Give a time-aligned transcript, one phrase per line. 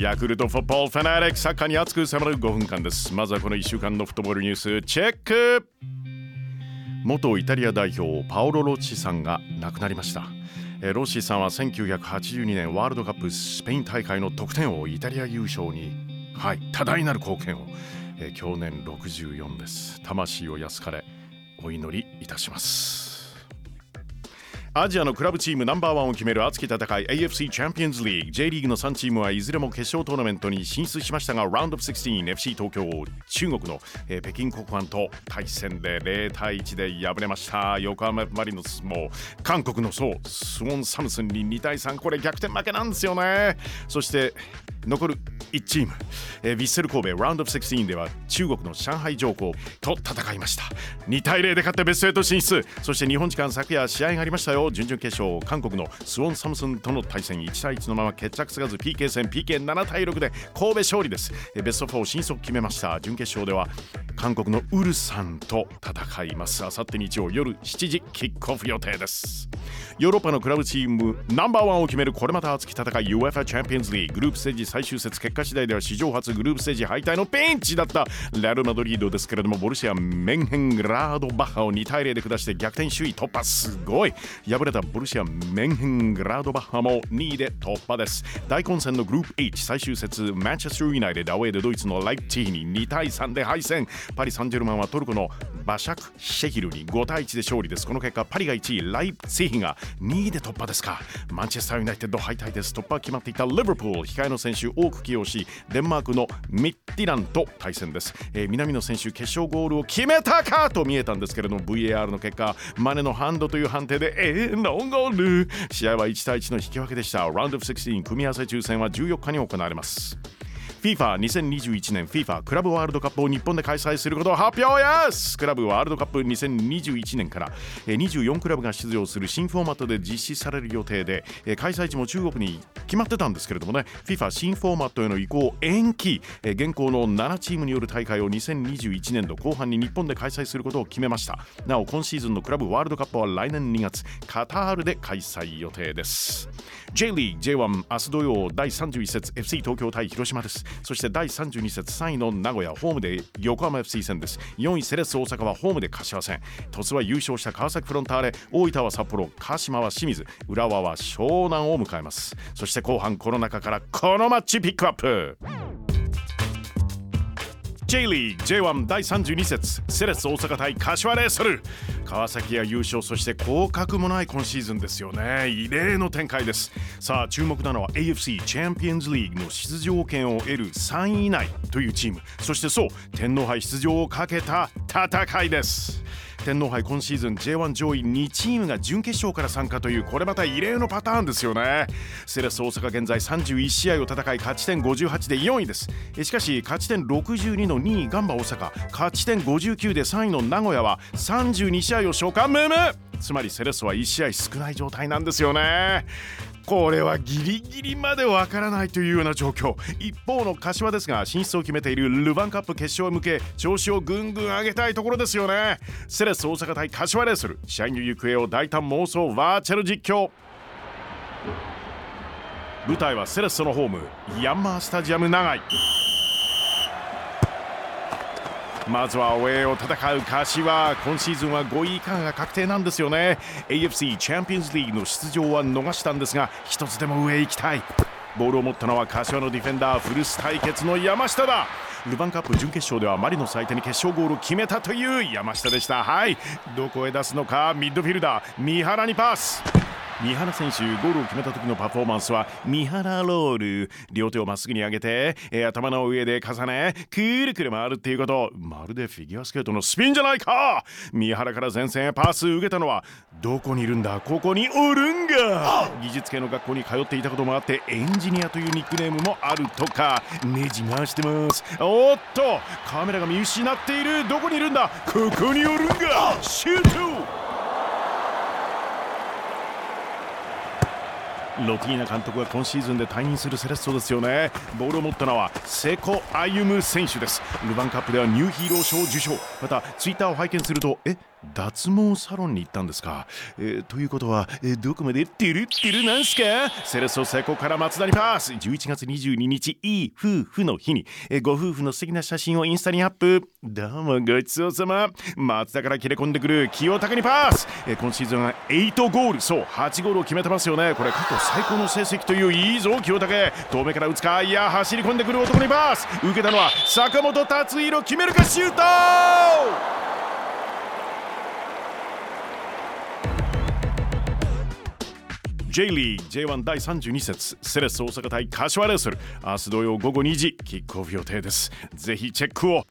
[0.00, 3.12] ヤクルトフォットボールファナリックサッカーに熱く迫る5分間です。
[3.12, 5.68] まずはこの1週間のフットボールニュースチェック。
[7.04, 10.20] 元イタリア代表パオロ・ロッチさんが亡くなりました。
[10.80, 17.66] ロッシーさんは1982年ワールドカップスペイン大会の得点王イタリア優勝にはい多大なる貢献を、
[18.20, 20.00] え去年64です。
[20.04, 21.04] 魂を安かれ
[21.64, 23.07] お祈りいたします。
[24.80, 32.88] アジアのクラブチームナンバーワンを決める熱き戦い AFC チャンピオンズリーグ J リーグの3チームはいずれも決勝トーナメントに進出しましたがラウンドオブ 16FC 東京
[33.26, 37.76] 中国の、えー、北京国安と対戦で0対1で敗れました。
[37.80, 39.10] 横浜マリノスも
[39.42, 43.56] 韓国のそうスウォン・サムスンに2対3これ逆転負けなんですよね。
[43.88, 44.32] そして
[44.86, 45.18] 残る
[45.52, 45.92] 1チーム、
[46.42, 50.64] えー、ヴィッセル神戸ラウンドオブ16では中国の上海上皇と戦いました。
[51.08, 52.64] 2対0で勝ってベスト8進出。
[52.82, 54.70] そして日本時間昨夜試合がありましたよ。
[54.70, 57.38] 準々決勝韓国のスウォン・サムスンとの対戦。
[57.40, 61.32] 1対1のまま決着つかず PK 戦 PK7 対6で神戸勝利です。
[61.54, 63.00] ベスト4進出を決めました。
[63.00, 63.68] 準決勝では
[64.16, 66.64] 韓国のウルサンと戦います。
[66.64, 69.48] あさって日曜夜7時キックオフ予定です。
[69.98, 78.04] ヨーロッパのクラブチームナンバーワンを決めるこれまた熱き戦い UFA チャンピオンズリーグループステージ最終節結果次第では史上初グループステージ敗退のピンチだった。
[78.40, 83.42] レアル・マドリードですけれどもボルシア・メンヘングラードバッハを2対0で下して逆転首位突破。
[83.44, 84.14] すごい。
[84.48, 88.24] 敗れたボルシア・メンヘングラードバッハも2位で突破です。
[88.48, 93.86] 大混戦のグループ H 最終節マンチェスター・ユナイテッドアウェイでドイツのライプチーに2対3で敗戦。
[94.16, 95.28] パリ・サンジェルマンはトルコの
[95.64, 97.86] バシャク・シェヒルに5対1で勝利です。
[97.86, 101.00] この結果パリが1位ライプツィヒが2位で突破ですか。
[101.30, 102.72] マンチェスター・ユナイテッド敗退です。
[102.72, 104.00] 突破決まっていたリバプール。
[104.02, 117.28] 控えの選手多く起用しデンマークのミッティランと対戦です、えー、南野選手決勝ゴールを決めたかと見えたんですけれども VAR の結果マネのハンドという判定でえー、ノンゴール試合は1対1の引き分けでした。
[117.28, 120.18] ラウンドオブ16組み合わせ抽選は14日に行われます。
[120.82, 125.36] FIFA2021 年 FIFA クラブワールドカップを日本で開催することを発表です。
[125.36, 127.52] クラブワールドカップ2021年から
[127.86, 131.24] 24クラブが出場する新フォーマットで実施される予定で
[131.56, 141.40] 開催地も中国に決まってたんですけれどもね FIFA 新フォーマットへの移行延期現行の7チームによる大会を2021年度後半に日本で開催することを決めました。
[141.66, 146.48] なお今シーズンのクラブワールドカップは来年2月カタールで開催予定です。
[146.94, 150.64] J リーグ J1 明日土曜第31節 FC 東京対広島です。
[150.82, 154.38] そして第32節3位の名古屋ホームで横浜 FC 戦です。
[154.58, 156.40] 4位セレッソ大阪はホームで柏戦。
[156.70, 158.32] 鳥栖は優勝した川崎フロンターレ。
[158.52, 160.26] 大分は札幌鹿島は清水。
[160.48, 162.36] 浦和は湘南を迎えます。
[162.54, 165.38] そして後半この中からこのマッチピックアップ。
[167.88, 171.62] J リーグ J1 第32節セレッソ大阪対柏レイソル。
[172.04, 175.48] 川崎が優勝そして降格もない今シーズンですよね。
[175.48, 176.70] 異例の展開です。
[177.00, 182.20] さあ注目なのは AFC チャンピオンズリーグの出場権を得る3位以内というチーム。
[182.40, 186.04] そしてそう天皇杯出場をかけた戦いです。
[186.48, 191.86] 天皇杯今シーズン J1 上位2チームが準決勝から参加というこれまた異例のパターンですよね。
[192.24, 195.90] セレス大阪現在31試合を戦い勝ち点58で4位です。
[196.22, 198.88] しかし勝ち点62の2位ガンバ大阪。
[198.90, 206.06] 勝ち点59で3位の名古屋は32試合を召喚ムームつまりセレッソは1試合少ない状態なんですよね。
[206.68, 209.74] これはギリギリまでわからないというような状況。
[209.98, 215.78] 一方の柏ですが進出を決めているルヴァンカップ決勝へ向け調子をぐんぐん上げたいところですよね。
[216.08, 220.30] セレス大阪対柏レースル試合の行方を大胆妄想バーチャル実況。
[222.86, 224.00] 舞台はセレッソのホーム
[224.42, 225.62] ヤンマースタジアム長井
[228.88, 230.96] まずはアウェーを戦う柏。
[231.04, 233.38] 今シーズンは5位以下が確定なんですよね。
[233.68, 237.82] AFC チャンピオンズリーグの出場は逃したんですが一つでも上へ行きたい。
[238.36, 241.66] ボールを持ったのは柏のディフェンダーフルス対決の山下だ。
[242.06, 246.02] ルヴァンカップ準決勝ではマリノス相手に決勝ゴールを決めたという山下でした。
[246.02, 246.38] はい。
[246.76, 247.74] どこへ出すのか？
[247.76, 248.44] ミッドフィルダー。
[248.56, 249.62] 三原にパス。
[250.20, 263.04] 三原選手ゴールを決めた時のパフォーマンスは三原ロール両手をまっすぐに上げて、えー、頭の上で重ねくるくる回るっていうことまるでフィギュアスケートのスピンじゃないか三原から前線へパス受けたのは
[263.40, 272.42] どこにいるんだここにおるんが技術系の学校に通っていたこともあってエンジニアというニックネームもあるとかネジ回してますおっと
[272.86, 277.37] カメラが見失っているどこにいるんだここにおるんがシュート
[281.66, 284.50] ロティーナ監督が今シーズンで退任するセレッソですよね。
[284.78, 287.42] ボールを持ったのは瀬古歩夢選手です。
[287.66, 289.32] ルヴァンカップではニューヒーロー賞受賞。
[289.60, 291.16] またツイッターを拝見するとえ？
[291.54, 293.26] 脱毛サロンに行ったんですか、
[293.58, 296.42] えー、ということは、えー、どこまでティルティルなんすか。
[296.84, 298.52] セレソセコから松田にパス。
[298.52, 303.42] 11月22日いい夫婦の日に、えー、ご夫婦の素敵な写真をインスタにアップ。
[303.62, 305.08] どうもごちそうさま。
[305.36, 309.40] 松田から切れ込んでくる清武にパス、えー、今シーズンは8ゴール。
[309.40, 310.94] そう8ゴールを決めてますよね。
[310.94, 314.42] これ過去最高の成績といういいぞ清武遠目から打つか。
[314.42, 316.06] いや走り込んでくる男にパス。
[316.22, 320.07] 受けたのは坂本達弘決めるかシュート
[325.78, 329.16] J リー J1 第32節セレッソ大阪対柏レッスル。
[329.46, 331.70] 明日土曜午後2時キックオフ予定です。
[331.94, 332.84] ぜひチェックを。